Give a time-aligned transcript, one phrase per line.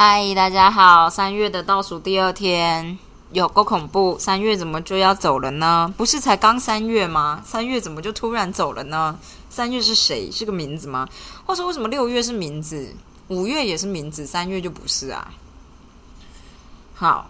[0.00, 1.10] 嗨，大家好！
[1.10, 2.96] 三月的倒数第二天，
[3.32, 4.16] 有够恐怖！
[4.16, 5.92] 三月怎么就要走了呢？
[5.96, 7.42] 不是才刚三月吗？
[7.44, 9.18] 三月怎么就突然走了呢？
[9.50, 10.30] 三月是谁？
[10.30, 11.08] 是个名字吗？
[11.44, 12.94] 或者为什么六月是名字，
[13.26, 15.34] 五月也是名字，三月就不是啊？
[16.94, 17.28] 好，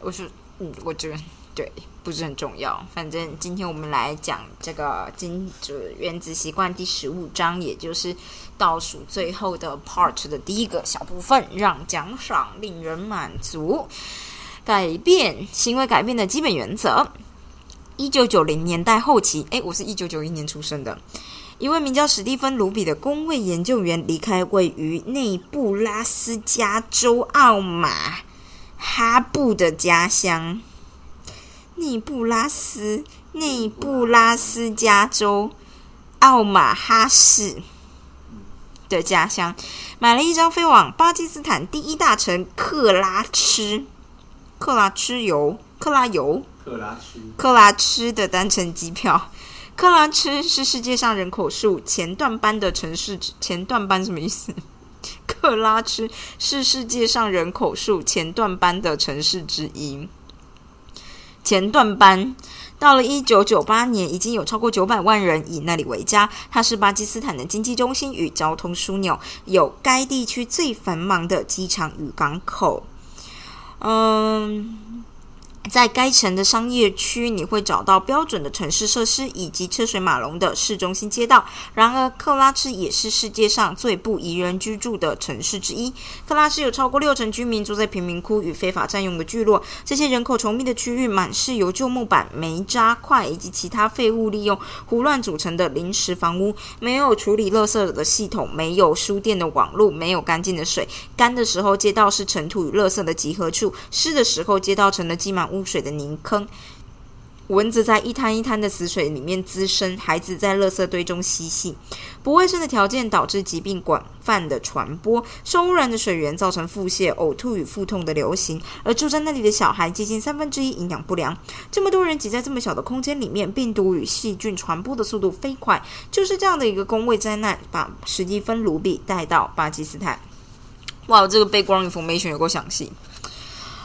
[0.00, 1.16] 我是嗯，我觉得
[1.54, 1.72] 对，
[2.10, 2.84] 不是很重要。
[2.92, 8.16] 反正今天我们来讲这个《金子原子习惯》第十五章，也就是
[8.58, 13.86] 倒数最后的 part 的第一个小部分，让奖赏令人满足，
[14.64, 17.12] 改变行为改变的基本原则。
[17.96, 20.98] 一九九零年代后期，诶，我是一九九一年出生的。
[21.58, 28.18] 一位名叫史蒂芬·卢比的工位研究员离开位于内布拉斯加州奥马
[28.76, 30.60] 哈布的家乡。
[31.80, 33.02] 内布拉斯，
[33.32, 35.50] 内布拉斯加州
[36.18, 37.56] 奥马哈市
[38.90, 39.54] 的家乡，
[39.98, 43.86] 买了一张飞往巴基斯坦第一大城克拉吃
[44.58, 49.30] 克拉吃油克拉油克拉吃克拉吃的单程机票。
[49.74, 54.52] 克拉吃是世界上人口数前段班的城市，前段班什么意思？
[55.26, 60.06] 克拉吃是世界上人口数前段班的城市之一。
[61.42, 62.34] 前段班
[62.78, 66.28] 到了一九九八年，已经有超过九百万人以那里为家。
[66.50, 72.84] 它是巴基斯坦的经济中心与交通枢纽，有该地区最繁忙的机场与港口。
[73.80, 75.04] 嗯。
[75.70, 81.44] 在该城的商业区，你会找到标准的城市设施以及车水马龙的市中心街道。
[81.74, 85.92] 然而，克拉吃也是世界上最不宜人居住的城市之一。
[86.26, 96.52] 克拉吃有超过六成居民住在贫民窟与非法占用的聚落，这些人口稠密的区域满是由旧木板、煤渣块以及其他废物利用胡乱组成的临时房屋。
[96.80, 100.88] 没有处理垃圾的系统，没有输电的网络，没有干净的水。
[101.16, 106.46] 干的时候，街道是尘土与垃圾的集合处；湿的时候，街道成了积满污水的泥坑，
[107.48, 111.74] 蚊子在一滩一滩的死水里面滋生，孩子在垃圾堆中嬉戏。
[112.22, 121.36] 不卫生的条件导致疾病广泛的传播，受污染的水源造成腹泻、呕吐与腹痛的流行，而住在那里的小孩接近三分之一营养不良。
[121.72, 125.82] 这么多人挤在这么小的空间里面，病毒与细菌传播的速度飞快。
[126.12, 130.20] 就是这样的一个工位灾难，把史蒂芬·卢比带到巴基斯坦。
[131.06, 132.92] 哇，这个背光 information 有够详细。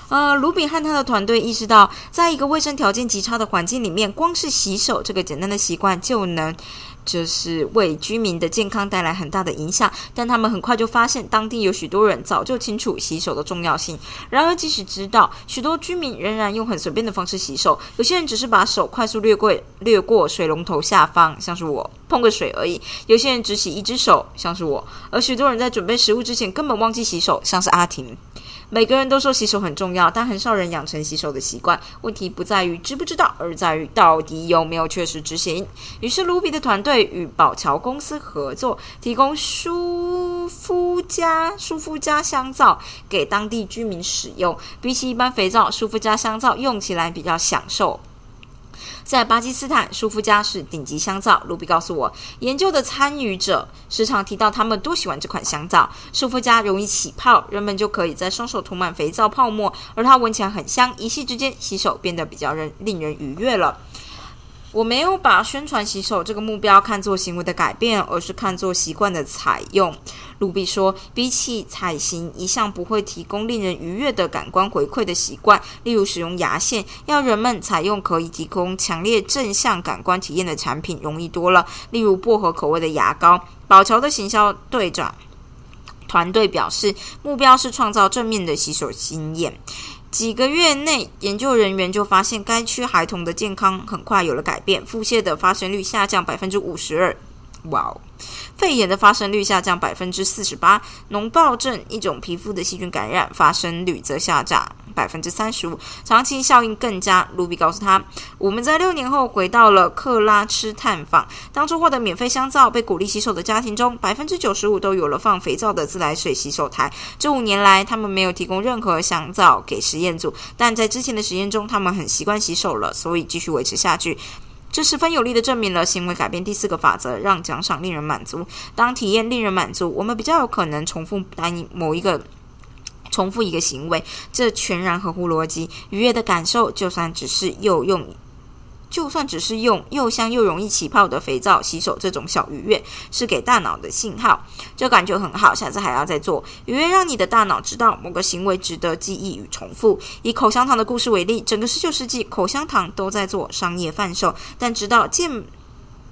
[0.10, 6.56] 呃，卢比和他的团队意识到，在一个卫生条件极差的环境里面，光是洗手这个简单的习惯就能，
[7.04, 9.92] 就是为居民的健康带来很大的影响。
[10.14, 13.98] 但他们很快就发现，当地有许多人早就清楚洗手的重要性。
[14.30, 17.78] 然而，即使知道，许多居民仍然用很随便的方式洗手。
[17.98, 28.16] 有些人只是把手快速掠过掠过水龙头下方，像是我碰个水而已；有些人只洗一只手，像是我；而许多人在准备食物之前根本忘记洗手，像是阿婷。
[28.70, 31.80] 每个人都说洗手很重要，但很少人养成洗手的习惯。
[32.02, 35.66] 问题不在于知不知道，而在于到底有没有确实执行。
[36.00, 44.58] 于是，卢比的团队与宝桥公司合作，提供舒肤佳舒肤佳香皂给当地居民使用。
[44.82, 48.00] 比起一般肥皂，舒肤佳香皂用起来比较享受。
[49.06, 51.40] 在巴基斯坦，舒肤佳是顶级香皂。
[51.46, 55.88] 卢比告诉我，研究的参与者时常提到他们都喜欢这款香皂。
[56.12, 60.92] 舒肤佳容易起泡，人们就可以在双手涂满肥皂泡沫，而它闻起来很香。
[60.98, 63.78] 一夕之间，洗手变得比较人令人愉悦了。
[64.76, 69.96] 我没有把宣传洗手这个目标看作行为的改变，而是看作习惯的采用。
[70.40, 83.40] 卢比说，比起采行一项不会提供令人愉悦的感官回馈的习惯，例如使用牙线，要人们采用可以提供强烈正向感官体验的产品容易多了，例如薄荷口味的牙膏。
[83.70, 85.16] 宝桥的行销队长
[86.10, 86.94] 团队表示，
[87.24, 89.58] 目标是创造正面的洗手经验。
[90.16, 97.14] 几个月内，研究人员就发现该区孩童的健康很快有了改变，腹泻的发生率下降百分之五十二。
[97.72, 98.02] 哇哦！
[98.58, 100.82] 肺炎的发生率下降百分之四十八，
[101.12, 107.28] 脓疱症一种皮肤的细菌感染发生率则下降百分之三十五，长期效应更加。
[107.36, 108.02] 卢比告诉他
[108.40, 116.90] ：“我们在六年后回到了克拉吃探访，当初获得免费香皂、被鼓励洗手的家庭中，百分之九十五都有了放肥皂的自来水洗手台。
[117.20, 124.18] 这五年来，他们没有提供任何香皂给实验组，但在之前的实验中，他们很习惯洗手了，所以继续维持下去。”
[124.76, 128.46] 这十分有力的证明了行为改变第四个法则：让奖赏令人满足。
[128.76, 132.22] 当体验令人满足，我们比较有可能重复单一某一个
[133.10, 135.70] 重复一个行为，这全然合乎逻辑。
[135.92, 138.06] 愉悦的感受，就算只是又用。
[138.96, 142.82] 就算只是用又香又容易起泡的肥皂洗手，这种小愉悦
[143.12, 144.42] 是给大脑的信号，
[144.78, 146.42] 这感觉很好，下次还要再做。
[146.64, 150.00] 愉悦让你的大脑知道某个行为值得记忆与重复。
[150.22, 155.44] 以口香糖的故事为例，整个十九世纪口香糖都在做商业贩售，但直到健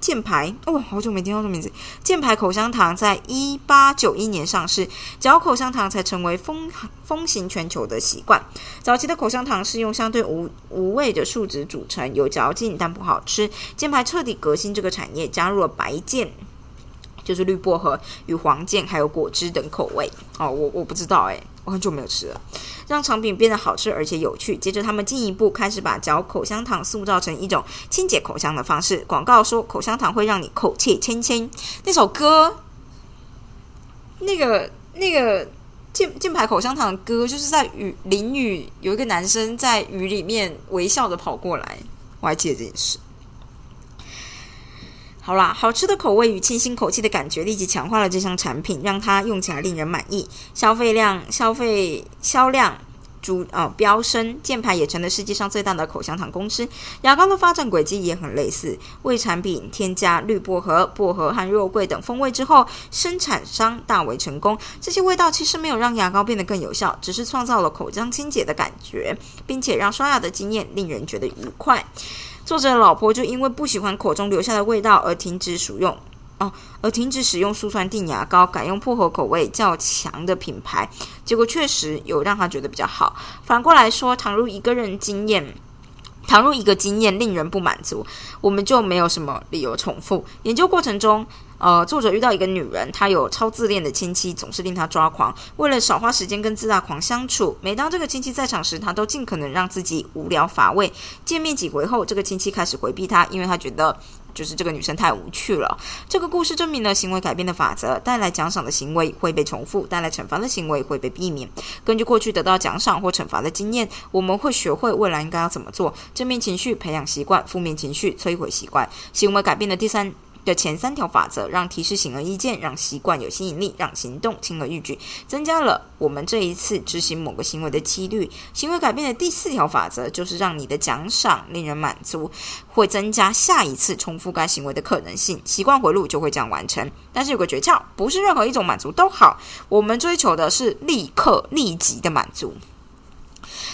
[0.04, 1.72] 箭牌哦，好久没听到这名字。
[2.04, 4.86] 箭牌口香糖在一八九一年上市，
[5.18, 6.70] 嚼口香糖才成为风
[7.06, 8.44] 风行全球的习惯。
[8.82, 13.50] 早期的口香糖是用相对无无味的树脂组成，有嚼劲但不好吃。
[13.78, 16.30] 箭牌彻底革新这个产业，加入了白键，
[17.24, 20.12] 就是绿薄荷与黄键，还有果汁等口味。
[20.38, 22.42] 哦，我我不知道哎，我很久没有吃了。
[22.88, 24.58] 让产品变得好吃而且有趣。
[24.58, 28.98] 接着，他们进一步开始把嚼口香糖塑造成一种清洁口腔的方式。
[29.08, 31.50] 广告说口香糖会让你口气清新。
[31.86, 32.58] 那首歌，
[34.20, 35.48] 那个那个
[35.94, 41.78] 键键盘口香糖的歌，就是在雨淋雨，有一个男生在雨里面微笑着跑过来。
[42.20, 43.00] 我还记得这件事。
[45.26, 52.78] 好啦，好吃的口味与清新口气的感觉立即强化了这项产品，让它用起来令人满意，消费量、消费销量
[53.22, 54.38] 逐呃飙升。
[54.44, 56.68] 箭牌也成了世界上最大的口香糖公司。
[57.04, 64.58] 牙膏的发展轨迹也很类似，为产品添加绿薄荷、薄荷和肉桂等风味之后，生产商大为成功。
[64.82, 69.18] 这些味道其实没有让牙膏变得更有效，只是创造了口腔清洁的感觉，
[69.48, 71.82] 并且让刷牙的经验令人觉得愉快。
[72.46, 75.98] 作者的老婆就因为不喜欢口中留下的味道而停止使用
[76.40, 76.52] 哦，
[76.82, 80.90] 而停止使用苏酸定牙膏，改用薄荷口味较强的品牌。
[81.24, 83.16] 结果确实有让他觉得比较好。
[83.44, 85.56] 反过来说，倘若一个人经验，
[86.28, 88.06] 倘若一个经验令人不满足，
[88.42, 90.26] 我们就没有什么理由重复。
[90.44, 91.26] 研究过程中。
[91.64, 95.34] 呃，作者遇到一个女人，她有超自恋的亲戚，总是令她抓狂。
[95.56, 100.92] 为了少花时间跟自大狂相处，每当这个亲戚在场时，她都尽可能让自己无聊乏味。
[101.24, 103.98] 见面几回后，这个亲戚开始回避她，因为他觉得
[104.34, 105.78] 就是这个女生太无趣了。
[106.10, 111.48] 这个故事证明了行为改变的法则：带来奖赏的行为会被重复，带来惩罚的行为会被避免。
[111.86, 115.94] 根据过去得到奖赏或惩罚的经验，我们会学会未来应该要怎么做。
[116.14, 118.90] 正面情绪培养习惯，负面情绪摧毁习惯。
[119.14, 120.14] 行为改变的第三。
[120.46, 124.98] 的前三条法则，让提示显而易见，让习惯有吸引力，让行动轻而易举，
[125.28, 128.30] 增加了我们这一次执行某个行为的几率。
[128.54, 132.30] 行为改变的第四条法则，就是让你的奖赏令人满足，
[132.68, 135.42] 会增加下一次重复该行为的可能性。
[135.46, 136.90] 习惯回路就会这样完成。
[137.12, 142.54] 但是有个诀窍，不是任何一种满足都好，我们追求的是立刻、立即的满足。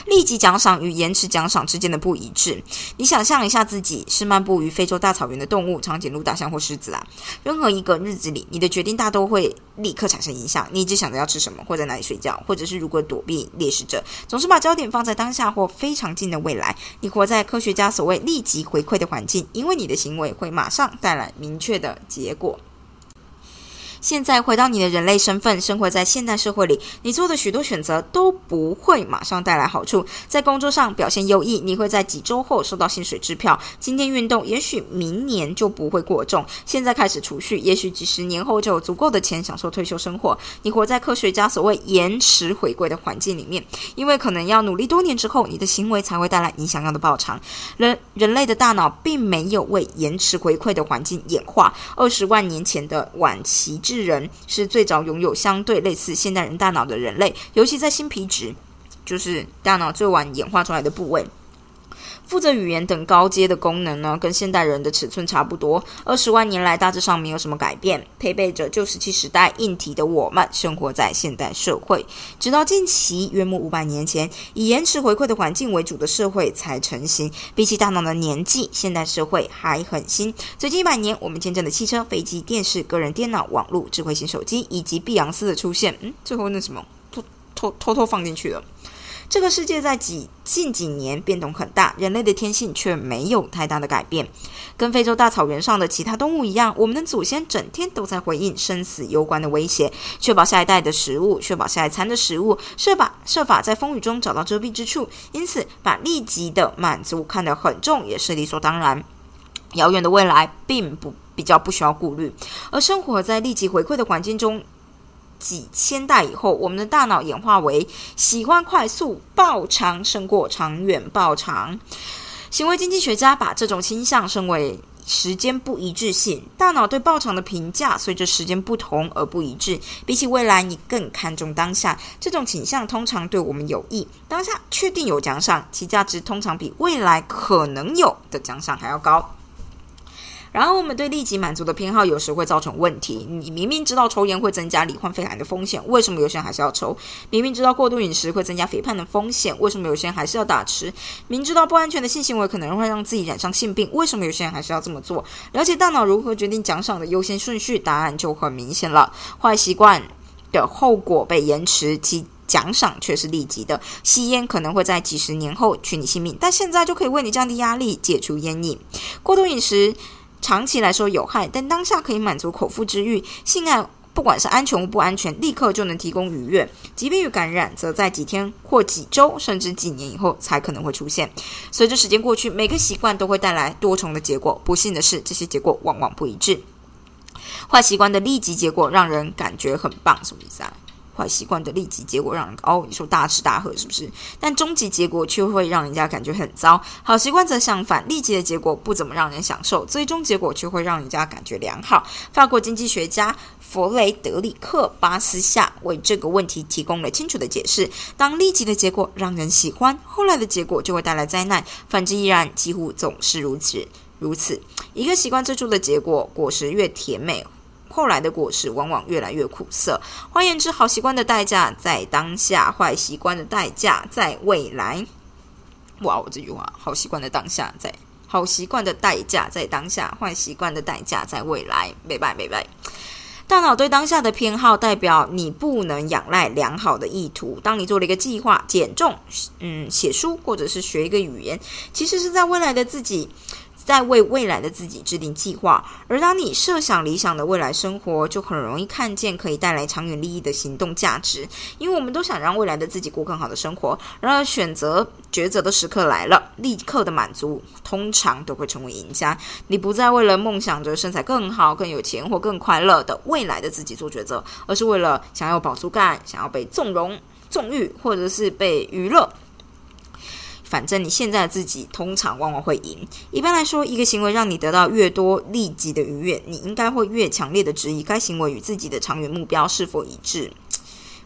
[0.09, 2.61] 立即奖赏与延迟奖赏之间的不一致。
[2.97, 7.07] 你想象一下，自己是漫步于非洲大草原的动物，长颈鹿、大象或狮子啊。
[7.43, 10.67] 任何一个日子里，你的决定大都会立刻产生影响。
[10.71, 16.75] 你一直想着要吃什么，或在哪里睡觉，或者是如果躲避猎食者，总是把焦点放在当下或非常近的未来。
[17.01, 22.59] 你活在科学家所谓立即回馈的环境，因为你的行为会马上带来明确的结果。
[24.01, 30.05] 现在回到你的人类身份，生活在现代社会里，你做的许多选择都不会马上带来好处。
[30.27, 36.45] 在工作上表现优异，你会在几周后收到薪水支票；今天运动，也许明年就不会过重。
[36.65, 40.37] 现在开始储蓄，也许几十年后就有足够的钱享受退休生活。
[40.61, 43.61] 你活在科学家所谓延迟回归的环境里面，
[43.95, 47.37] 因为可能要努力多年之后，你的行为才会带来你想要的报偿。
[47.75, 51.73] 人人类的大脑并没有为延迟回馈的环境演化。
[51.97, 53.77] 二十万年前的晚期。
[53.89, 58.53] 智人是最早拥有相对类似现代人大脑的人类，尤其在新皮质，
[59.03, 61.25] 就是大脑最晚演化出来的部位。
[62.29, 65.83] 负责语言等高阶的功能呢，跟现代人的尺寸差不多。
[66.03, 72.05] 二十万年来大致上没有什么改变，配备着旧石器时代硬体的我们，生活在现代社会。
[72.39, 77.31] 直到近期约莫五百年前，以延迟回馈的环境为主的社会才成型。
[77.55, 80.31] 比起大脑的年纪，现代社会还很新。
[80.59, 85.97] 最近一百年，我们见证的汽车、飞机、电视、个人电脑、网络、智慧型手机以及碧昂斯的出现。
[86.01, 87.23] 嗯，最后那什么，偷
[87.55, 88.63] 偷偷偷放进去了。
[89.29, 94.27] 这个世界在几近几年变动很大，人类的天性却没有太大的改变。
[94.75, 105.07] 跟非洲大草原上的其他动物一样，我们的祖先整天都在回应生死攸关的威胁，确保下一代的食物，确保下一餐的食物，设法设法在风雨中找到遮蔽之处。
[105.31, 109.03] 因此，把立即的满足看得很重，也是理所当然。
[109.75, 112.33] 遥远的未来并不比较不需要顾虑，
[112.71, 114.63] 而生活在立即回馈的环境中。
[115.39, 121.79] 几千代以后，我们的大脑演化为喜欢快速爆长胜过长远爆长。
[122.51, 129.79] 行为经济学家把这种倾向称为时间不一致性，大脑对爆长的评价随着时间不同而不一致。
[130.05, 131.97] 比起未来，你更看重当下。
[132.19, 134.07] 这种倾向通常对我们有益。
[134.27, 139.35] 当下确定有奖赏，其价值通常比未来可能有的奖赏还要高。
[140.51, 143.27] 然后，我们对立即满足的偏好有时会造成问题。
[143.29, 146.97] 你明明知道抽烟会增加罹患肺癌的风险，为什么有些人还是要抽？
[147.29, 150.91] 明明知道过度饮食会增加肥胖的风险，为什么有些人还是要打吃？
[151.27, 155.23] 明知道不安全的性行为可能会让自己染上性病，为什么有些人还是要这么做？
[155.51, 159.13] 了解大脑如何决定奖赏的优先顺序，答案就很明显了。
[159.39, 160.01] 坏习惯
[160.51, 163.79] 的后果被延迟，其奖赏却是立即的。
[164.03, 168.79] 吸烟可能会在几十年后取你性命，但现在就可以为你降低压力，解除烟瘾。
[169.21, 169.93] 过度饮食。
[170.41, 173.23] 长期来说有害，但当下可以满足口腹之欲。
[173.45, 176.69] 性爱不管是安全不安全，立刻就能提供愉悦。
[176.95, 181.29] 疾病与感染则在几天或几周，甚至几年以后才可能会出现。
[181.71, 184.59] 随着时间过去，每个习惯都会带来多重的结果。
[184.65, 186.61] 不幸的是，这些结果往往不一致。
[187.69, 190.73] 坏习惯的立即结果让人感觉很棒，什么意思啊？
[191.19, 194.09] 坏习惯的立即结果让人哦，你说大吃大喝是不是？
[194.39, 196.81] 但终极结果却会让人家感觉很糟。
[197.03, 202.07] 好习惯则相反，立即的结果不怎么让人享受，最终结果却会让人家感觉良好。
[202.31, 213.85] 法国经济学家弗雷德里克·巴斯夏为这个问题提供了清楚的解释：当立即的结果让人喜欢，后来的结果就会带来灾难；反之亦然，几乎总是如此。
[214.19, 214.61] 如此，
[214.93, 217.45] 一个习惯最初的结果，果实越甜美。
[217.89, 219.99] 后来的果实往往越来越苦涩。
[220.31, 225.05] 换言之，好习惯的代价在当下，坏习惯的代价在未来。
[226.01, 227.93] 哇，我这句话，好习惯的当下在，
[228.25, 231.93] 好习惯的代价在当下，坏习惯的代价在未来。
[232.07, 232.65] 明白，明白。
[233.47, 237.59] 大脑对当下的偏好，代表你不能仰赖良好的意图。
[237.63, 239.17] 当你做了一个计划，减重，
[239.57, 241.59] 嗯，写书，或者是学一个语言，
[241.91, 243.27] 其实是在未来的自己。
[243.89, 251.47] 在为未来的自己制定计划，而当你设想理想的未来生活，就很容易看见可以带来长远利益的行动价值。
[251.79, 259.35] 因为我们都想让未来的自己过更好的生活，然而选择抉择的时刻来了，立刻的满足通常都会成为赢家。
[259.65, 267.17] 你不再为了梦想着身材更好、更有钱或更快乐的未来的自己做抉择，而是为了想要饱足感、想要被纵容、
[267.49, 269.27] 纵欲，或者是被娱乐。
[270.69, 272.95] 反正你现在的自己通常往往会赢。
[273.31, 280.51] 一般来说，一个行为让你得到越多立即的愉悦，你应该会越强烈的质疑该行为与自己的长远目标是否一致。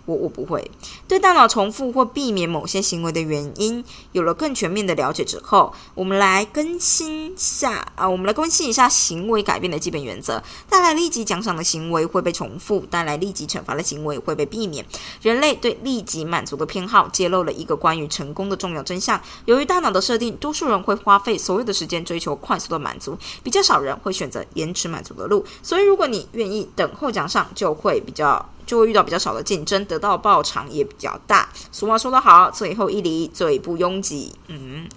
[0.06, 0.70] 我我不会
[1.08, 10.44] 对大脑重复或避免某些行为的原因有了更全面的了解之后，我们来更新下啊，我们来更新一下行为改变的基本原则。
[10.70, 14.86] 带来立即奖赏的行为会被重复，带来立即惩罚的行为会被避免。
[15.22, 25.46] 人类对立即满足的偏好揭露了一个关于成功的重要真相：由于大脑的设定，多数人会花费所有的时间追求快速的满足，比较少人会选择延迟满足的路。
[25.62, 28.50] 所以，如果你愿意等候奖赏，就会比较。
[28.66, 31.50] 就会遇到比较少的竞争，得到报偿也比较大。
[31.72, 34.34] 俗话说得好，最后一里最不拥挤。
[34.48, 34.88] 嗯，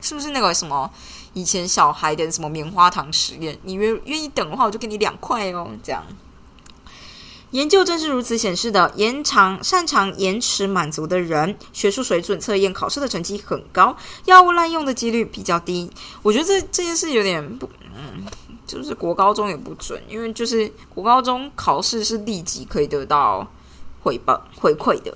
[0.00, 0.90] 是不是那个什么
[1.34, 3.58] 以前小孩的什么棉花糖实验？
[3.62, 5.68] 你愿愿意等的话，我就给你两块哦。
[5.82, 6.04] 这样，
[7.52, 8.92] 研究正是如此显示的。
[8.96, 15.90] 延长擅长延迟满足的人，学术水准、测验、考试的成绩很高，药物滥用的几率比较低。
[16.22, 18.24] 我觉得这这件事有点不，嗯。
[18.78, 23.46] 就是国高中也不准，因为就是国高中考试是立即可以得到
[24.02, 25.14] 回报回馈的。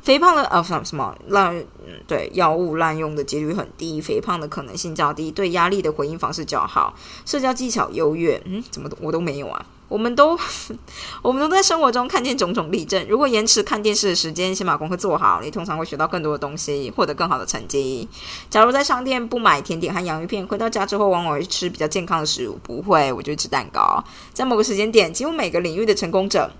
[0.00, 1.54] 肥胖的呃什么什么滥
[1.86, 6.94] 嗯对药物滥用的几率很低，肥胖的可能性较低，对压力的回应方式较好，
[7.26, 8.40] 社交技巧优越。
[8.46, 9.66] 嗯，怎么我都没有啊？
[9.88, 10.38] 我们都，
[11.22, 13.04] 我们都在生活中看见种种例证。
[13.08, 18.06] 如果延迟看电视的时间，先把功课做好，你通常会学到更多的东西，获得更好的成绩。
[18.50, 22.58] 假如在商店不买甜点和洋芋片，回到家之后往往会吃比较健康的食物。
[22.62, 24.04] 不会，我就吃蛋糕。
[24.34, 26.50] 在某个时间点，几乎每个领域的成功者，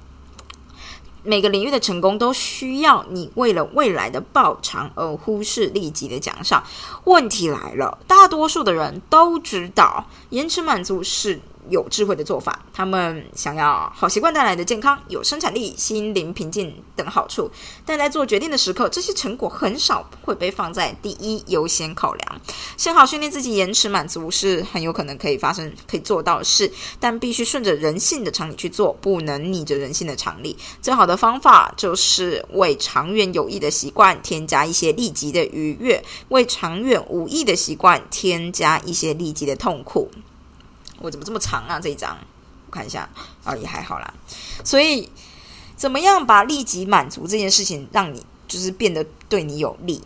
[1.22, 6.64] 每个领域的成功都需要你为了未来的报偿而忽视立即的奖赏。
[7.04, 11.38] 问题来了，大多数的人都知道延迟满足是。
[11.70, 17.50] 有智慧的做法，他们想要好习惯带来的健康、有生产力、心灵平静等好处，
[17.84, 22.40] 但在做决定的时刻，这些成果很少会被放在第一优先考量。
[22.76, 30.56] 先好训练自己延迟满足是很有可能可以发生、可以做到的事，但必须顺着人性的常理去做，不能逆着人性的常理。
[30.80, 40.10] 最好的方法就是为长远有益的习惯添加一些立即的愉悦，为长远无益的习惯添加一些立即的痛苦。
[41.00, 41.80] 我怎么这么长啊？
[41.80, 42.16] 这一张
[42.66, 43.08] 我看一下
[43.44, 44.12] 啊，也还好啦。
[44.64, 45.08] 所以，
[45.76, 50.02] 怎么样把立即满足这件事情让你就是变得对你有利？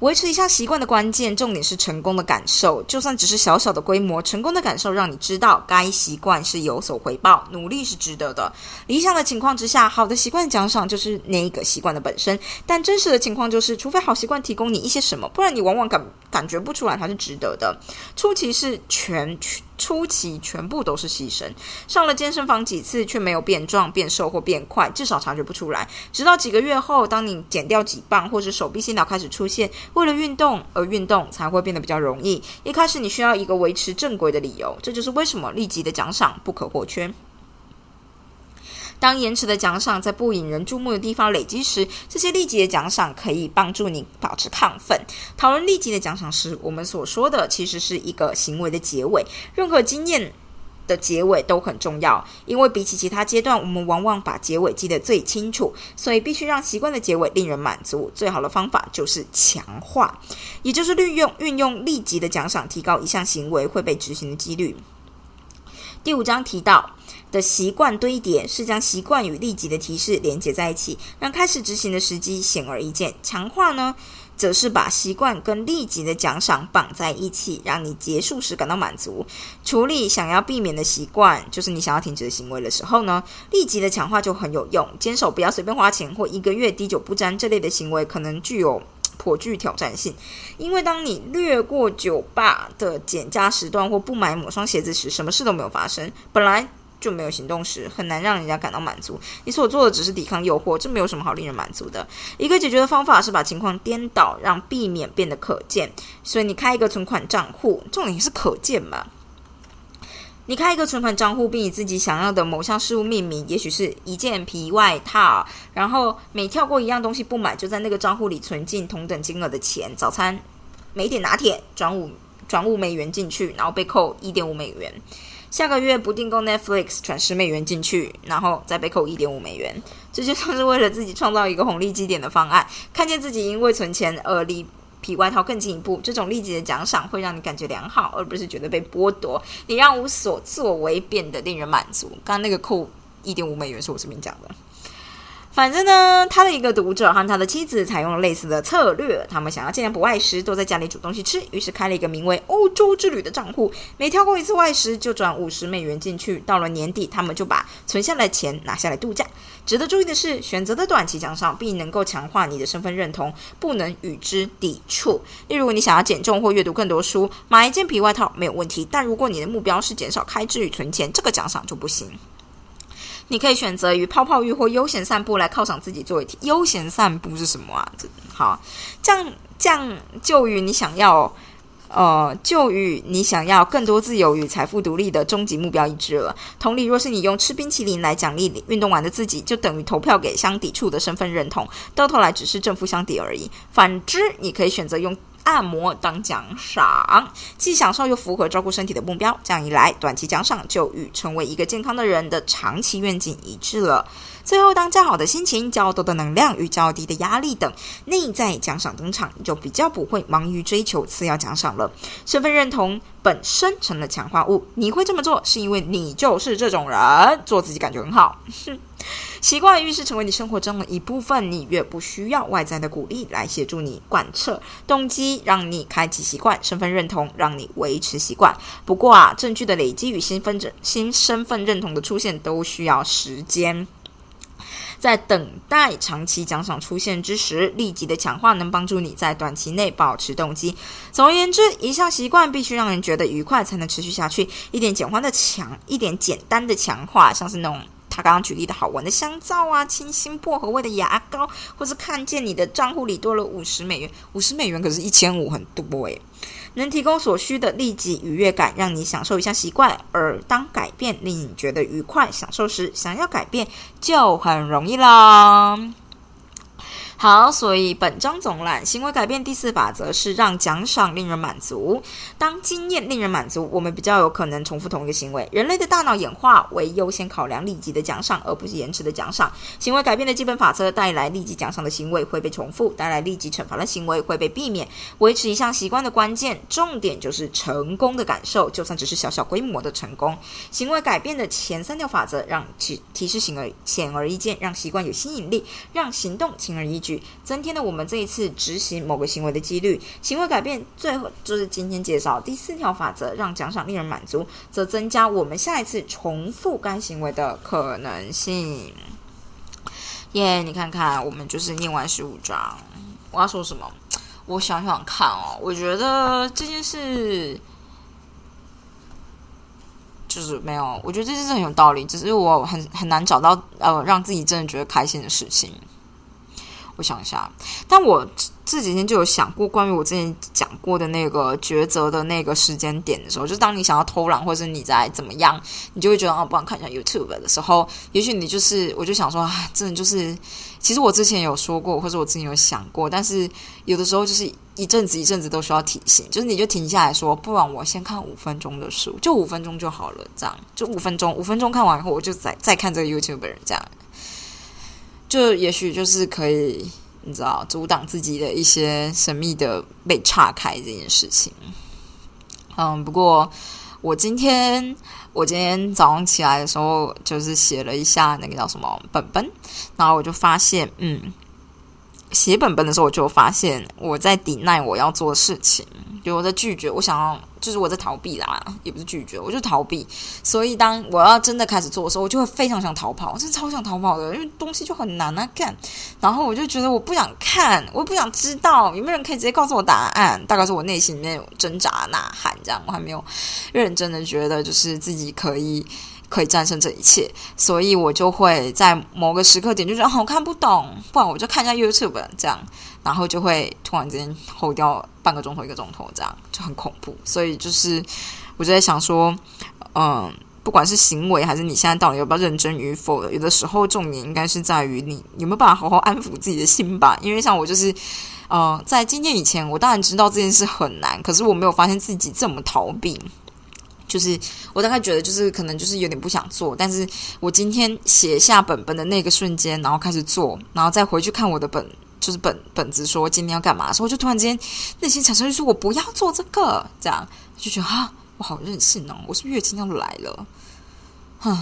[0.00, 8.52] 维持一项习惯的关键重点是成功的感受，就算只是小小的规模，成功的感受让你知道该习惯是有所回报，努力是值得的。
[8.86, 17.78] 理想的情况之下，好的习惯奖赏就是那一个习惯的本身，但真实的情况就是，除非好习惯提供你一些什么，不然你往往感感觉不出来它是值得的。
[18.16, 19.38] 初期是全
[19.76, 21.44] 初期全部都是牺牲，
[21.86, 25.88] 上了健身房几次却没有变壮、变瘦或变快，至少察觉不出来。
[26.12, 29.70] 直到几个月后，当你减掉几磅，或者手臂线条开始出现。
[29.94, 32.42] 为了运动而运动才会变得比较容易。
[32.64, 37.12] 一开始你需要一个维持正轨的理由，这就是为什么立即的奖赏不可或缺。
[39.00, 45.00] 当延迟的奖赏在不引人注目的地方累积时，这些立即的奖赏可以帮助你保持亢奋。
[45.36, 49.24] 讨论立即的奖赏时，我们所说的其实是一个行为的结尾。
[49.54, 50.32] 任何经验。
[50.88, 58.10] 的结尾都很重要，因为比起其他阶段，我们往往把结尾记得最清楚，所以必须让习惯的结尾令人满足。
[58.14, 60.18] 最好的方法就是强化，
[60.62, 64.74] 也就是利用运用立即的奖赏，提高一项行为会被执行的几率。
[66.02, 66.96] 第五章提到
[67.30, 73.14] 的习惯堆叠是将习惯与立即的提示连接在一起，让开始执行的时机显而易见。
[73.22, 73.94] 强化呢？
[74.36, 79.26] 则是把习惯跟立即的奖赏绑在一起，让你结束时感到满足。
[79.64, 84.88] 处理想要避免的习惯，就是你想要停止的行为的时候呢，立即的强化就很有用。
[85.00, 88.80] 坚守不要随便花钱或一个月滴酒不沾这类的行为，可能具有
[89.16, 90.14] 颇具挑战性。
[90.56, 96.12] 因为当你略过酒吧的减价时段或不买某双鞋子时，什么事都没有发生。
[96.32, 96.68] 本来。
[97.00, 99.20] 就没有行动时，很难让人家感到满足。
[99.44, 102.06] 你所做的只是抵抗诱惑，这没有什么好令人满足的。
[102.38, 105.90] 一个解决的方法是把情况颠倒，让避免变得可见。
[106.22, 109.06] 所以你开一个存款账户，重点是可见嘛？
[110.46, 119.92] 你开一个存款账户，并以自己想要的某项事物命名，也许是一件皮外套，然后每跳过一样东西不买，就在那个账户里存进同等金额的钱。
[119.94, 120.40] 早餐
[120.94, 122.10] 每点拿铁转五
[122.48, 124.90] 转五美元进去，然后被扣一点五美元。
[125.50, 129.74] 下个月不订购 Netflix，转十美元进去，然后再被扣一点五美元。
[130.12, 132.66] 这就算是为了自己创造一个红利基点的方案。
[132.92, 134.66] 看见自己因为存钱而离
[135.00, 139.42] 皮外套更进一步，这种立即的奖赏会让你感觉良好，而不是觉得被剥夺。
[139.68, 142.08] 你让无所作为变得令人满足。
[142.24, 142.88] 刚刚那个扣
[143.22, 144.50] 一点五美元是我这边讲的。
[145.58, 149.26] 反正呢，他的一个读者和他的妻子采用了类似的策略。
[149.28, 156.38] 他们想要尽量不外食，都在家里煮东西吃，于是开了一个名为“欧洲之旅”的账户，每跳过一次外食就转五十美元进去。
[156.46, 159.26] 到了年底，他们就把存下来的钱拿下来度假。
[159.66, 165.20] 值得注意的是，选择的短期奖赏必能够强化你的身份认同，不能与之抵触。
[165.48, 168.86] 例如，你想要减重或阅读更多书，买一件皮外套没有问题。
[168.88, 172.08] 但如果你的目标是减少开支与存钱，这个奖赏就不行。
[173.28, 176.36] 你可以选择与泡泡浴或悠闲散步来犒赏自己作为题。
[176.42, 177.92] 悠闲散步是什么啊？
[177.96, 178.60] 这好，
[179.02, 181.32] 这样这样就与你想要，
[181.88, 186.34] 呃，就与你想要更多自由与财富独立的终极目标一致了。
[186.58, 193.50] 同理，若是你用吃冰淇淋来奖励你运动完的自己，就等于投票给相抵触的身份认同，到头来只是正负相抵而已。
[193.72, 195.16] 反之，你可以选择用。
[195.44, 199.38] 按摩当奖赏，既享受又符合照顾身体的目标。
[199.42, 204.06] 这样一来，短期奖赏就与成为一个健康的人的长期愿景一致了。
[204.44, 207.70] 最后，当较好的心情、较多的能量与较低的压力等
[208.06, 211.90] 内在奖赏登场，你就比较不会忙于追求次要奖赏了。
[212.24, 216.98] 身份认同本身成了强化物，你会这么做，是因为你就是这种人，
[217.44, 218.38] 做自己感觉很好。
[218.66, 218.78] 哼
[219.40, 226.58] 习惯于是成为你生活中的一部分，你越不需要外在的鼓励来协助你贯彻动机，让你开启习惯。
[226.62, 228.56] 身份认同让你维持习惯。
[228.84, 233.86] 不过啊，证据的累积与新分证、新身份认同的出现都需要时间。
[234.98, 240.74] 在等待长期奖赏出现之时，立即的强化能帮助你在短期内保持动机。
[241.12, 244.48] 总而言之，一项习惯必须让人觉得愉快才能持续下去。
[244.72, 247.80] 一点简单的强，一点简单的强化，像是那种。
[248.18, 256.20] 他刚刚举例的好闻的香皂啊，清新薄荷味的牙膏，或是看见你的账户里多了五十美元，五十美元可是一千五，很多诶。
[256.74, 259.96] 能提供所需的立即愉悦感，让你享受一下习惯。
[260.10, 263.68] 而当改变令你觉得愉快、享受时，想要改变
[264.00, 265.78] 就很容易啦。
[267.20, 272.00] 好，所以本章总览行为改变第四法则是让奖赏令人满足。
[272.38, 275.48] 当经验令人满足，我们比较有可能重复同一个行为。
[275.50, 279.52] 人类的大脑演化为优先考量立即的奖赏，而不是延迟的奖赏。
[279.80, 284.86] 行为改变的基本法则带来立即奖赏的行为会被重复，带来立即惩罚的行为会被避免。
[285.18, 290.38] 维持一项习惯的关键重点就是成功的感受，就算只是小小规模的成功。
[290.70, 297.07] 行为改变的前三条法则让提提示行为显而易见，让习惯有吸引力，让行动轻而易举。
[297.44, 300.00] 增添了我们这一次执行某个行为的几率。
[300.20, 308.92] 行为改变，最后就是今天介绍第四条法则，让奖赏令人满足，则增加我们下一次重复该行为的可能性。
[310.32, 312.76] 耶，你看看，我们就是念完十五章。
[313.30, 313.88] 我要说什么？
[314.46, 317.60] 我想想看哦，我觉得这件事。
[320.28, 325.72] 就是没有，我觉得这是很有道理，只是我很很难找到呃让自己真的觉得开心的事情。
[326.98, 327.48] 我想一下，
[327.86, 328.26] 但我
[328.64, 335.58] 这几天就有想过关于我之前讲过的那个抉择的那个时间点的时候，就当你想要偷懒，或者你在怎么样，
[335.94, 340.36] 你就会觉得啊，不然看一下 YouTube 的时候，也许你就是，我就想说，真的就是，
[340.80, 343.48] 其实我之前有说过，或者我之前有想过，但是
[343.84, 353.82] 有的时候就是一阵子一阵子都需要提醒，就是你就停下来说，不然我先看五分钟的书，就五分钟就好了，这样就五分钟，五分钟看完以后，我就再再看这个 YouTube 人这样。
[355.28, 356.90] 就也许就是可以，
[357.22, 361.52] 你知道，阻挡自己的一些神秘的被岔开这件事情。
[362.76, 363.50] 嗯，不过
[364.00, 364.96] 我今天
[365.32, 369.50] 我今天早上起来的时候，就是写了一下那个叫什么本本，
[369.96, 371.32] 然后我就发现，嗯。
[372.32, 375.86] 写本本的时候，我就发现我在抵赖我要做的事情，
[376.24, 380.06] 就我在拒绝，我想要，就是我在逃避啦，也不是拒绝，我就逃避。
[380.42, 385.74] 所以当我要真的开始做的时候，我就会非常想逃跑，我真的超想逃跑的，因为东西就很难啊干。
[386.20, 390.44] 然后我就觉得我不想看，我不想知道，有没有人可以直接告诉我答案？
[390.46, 393.24] 大概是我内心里面有挣扎呐喊，这样我还没有
[393.72, 395.86] 认真的觉得就是自己可以。
[396.28, 402.58] 可以战胜这一切，所以我就会在某个时刻点就觉得好看不懂，不然我就看一下 YouTube 这样，
[403.02, 407.16] 然后就会突然之间吼掉半个钟头一个钟头，这样就很恐怖。
[407.24, 408.02] 所以就是
[408.56, 409.34] 我就在想说，
[409.94, 410.30] 嗯，
[410.62, 417.18] 不管是行为还是你现在到底要不要认真与否，有的时候重点应该是在于你有没有办法好好安抚自己的心吧。
[417.22, 417.94] 因为像我就是，
[418.48, 423.18] 呃，在今天以前，我当然知道这件事很难，可是我没有发现自己这么逃避。
[424.08, 424.36] 就是
[424.72, 427.06] 我大概觉得，就是可能就是有点不想做，但是
[427.38, 431.86] 我今天写下本本的那个瞬间，然后开始做，然后再回去看我的本，
[432.18, 434.58] 就是本本子说今天要干嘛的时候，就突然间
[435.00, 440.46] 内心产生就说我不要做这个，这样就觉得啊，我好任性哦，我是月经要来了，
[441.40, 441.52] 唉，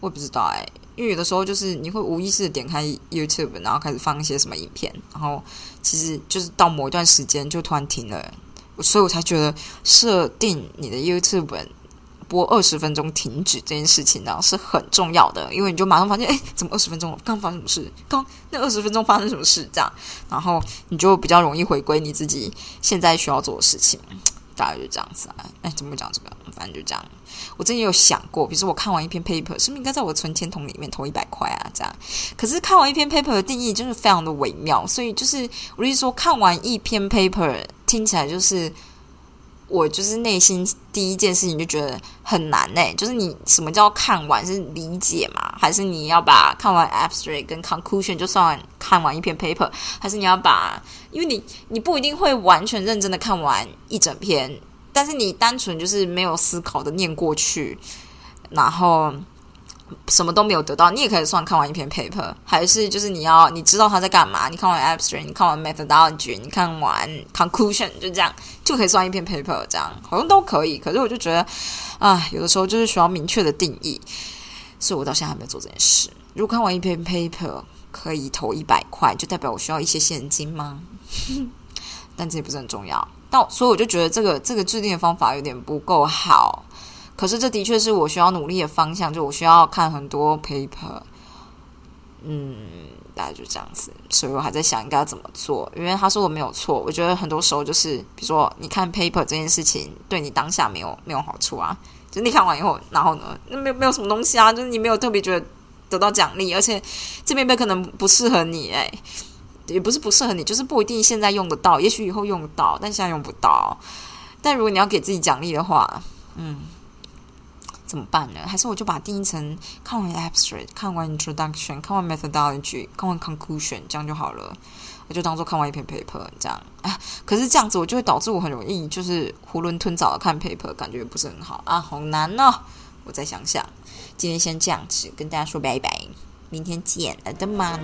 [0.00, 5.42] 我也不知道哎，因为有的时候就是你会无意识的点开 YouTube，然后开始放一些什么影片，然后
[5.82, 8.32] 其实就是到某一段时间就突然停了。
[8.82, 11.66] 所以我才觉得设定你的 YouTube
[12.28, 17.18] 播二十分钟停止这件事情呢是很重要的，因为你就马上发现，哎，怎么二十分钟了？
[17.24, 17.92] 刚发生什么事？
[18.08, 19.68] 刚那二十分钟发生什么事？
[19.72, 19.92] 这样，
[20.28, 23.98] 然后你就比较容易回归你自己现在需要做的事情。
[24.54, 25.44] 大概就这样子啊。
[25.62, 26.30] 哎，怎么讲这个？
[26.54, 27.04] 反正就这样。
[27.56, 31.70] 我之前有想过，比如说我看完一篇 paper，是不是应该在我存钱桶里面投一百块啊？
[31.74, 31.92] 这样。
[32.36, 37.64] 可是看完一篇 paper 的定义就是非常的微妙，所以就是我是说，看完一篇 paper。
[37.90, 38.72] 听起来就是
[39.66, 42.80] 我就是内心第一件事情就觉得很难呢。
[42.96, 45.52] 就是你什么叫看完是理解嘛？
[45.58, 49.68] 还是你要把看完 abstract 跟 conclusion 就算看完一篇 paper？
[49.98, 54.60] 还是你要把因为你你不一定会完全认真的看完一整篇，
[54.92, 57.76] 但是你单纯就是没有思考的念过去，
[58.50, 59.12] 然后。
[60.08, 64.48] 什么都没有得到，你也可以算看完一篇 paper，还是就是你要你知道他在干嘛？
[64.48, 68.32] 你看完 abstract，你看完 methodology，你看完 conclusion，就这样
[68.64, 70.78] 就可以算一篇 paper，这样好像都可以。
[70.78, 71.46] 可是我就觉得，
[71.98, 74.00] 啊，有的时候就是需要明确的定义，
[74.78, 76.10] 所以我到现在还没有做这件事。
[76.34, 80.80] 如果看完一篇 paper 可以投一百块，就代表我需要一些现金吗？
[82.16, 83.08] 但这也不是很重要。
[83.30, 86.64] 但所以我就觉得这个这个制定的方法有点不够好。
[87.20, 91.02] 可是这的确是我需要努力的方向，就我需要看很多 paper，
[92.22, 92.56] 嗯，
[93.14, 95.70] 大概就这样子，所以我还在想应该怎么做。
[95.76, 101.76] 因为他说我没有错，我觉得很多时候就是，比如说你看 paper 这件事情，对你当下没有没有好处啊，
[102.10, 105.46] 就你看完以后，然后呢，那没有没有什么东西啊，就是你没有特别觉得
[105.90, 106.82] 得到奖励，而且
[107.22, 108.90] 这边可能不适合你，哎，
[109.66, 113.78] 也不是不适合你，就是不一定现在用得到，也许以后用得到，但现在用不到。
[114.40, 116.02] 但如果你要给自己奖励的话，
[116.36, 116.60] 嗯。
[117.90, 118.38] 怎么办呢？
[118.46, 124.56] 还是我就把它定义成看完 abstract，看完 introduction，看完 methodology，看完 conclusion，这样就好了。
[125.08, 126.62] 我就当做看完一篇 paper 这样。
[126.82, 132.60] 啊，可是这样子我就会导致我很容易就是囫囵吞枣的看 paper，感觉不是很好啊，好难哦。
[133.02, 133.68] 我再想想，
[134.16, 136.06] 今天先这样子跟大家说拜拜，
[136.48, 137.76] 明天见，爱的妈。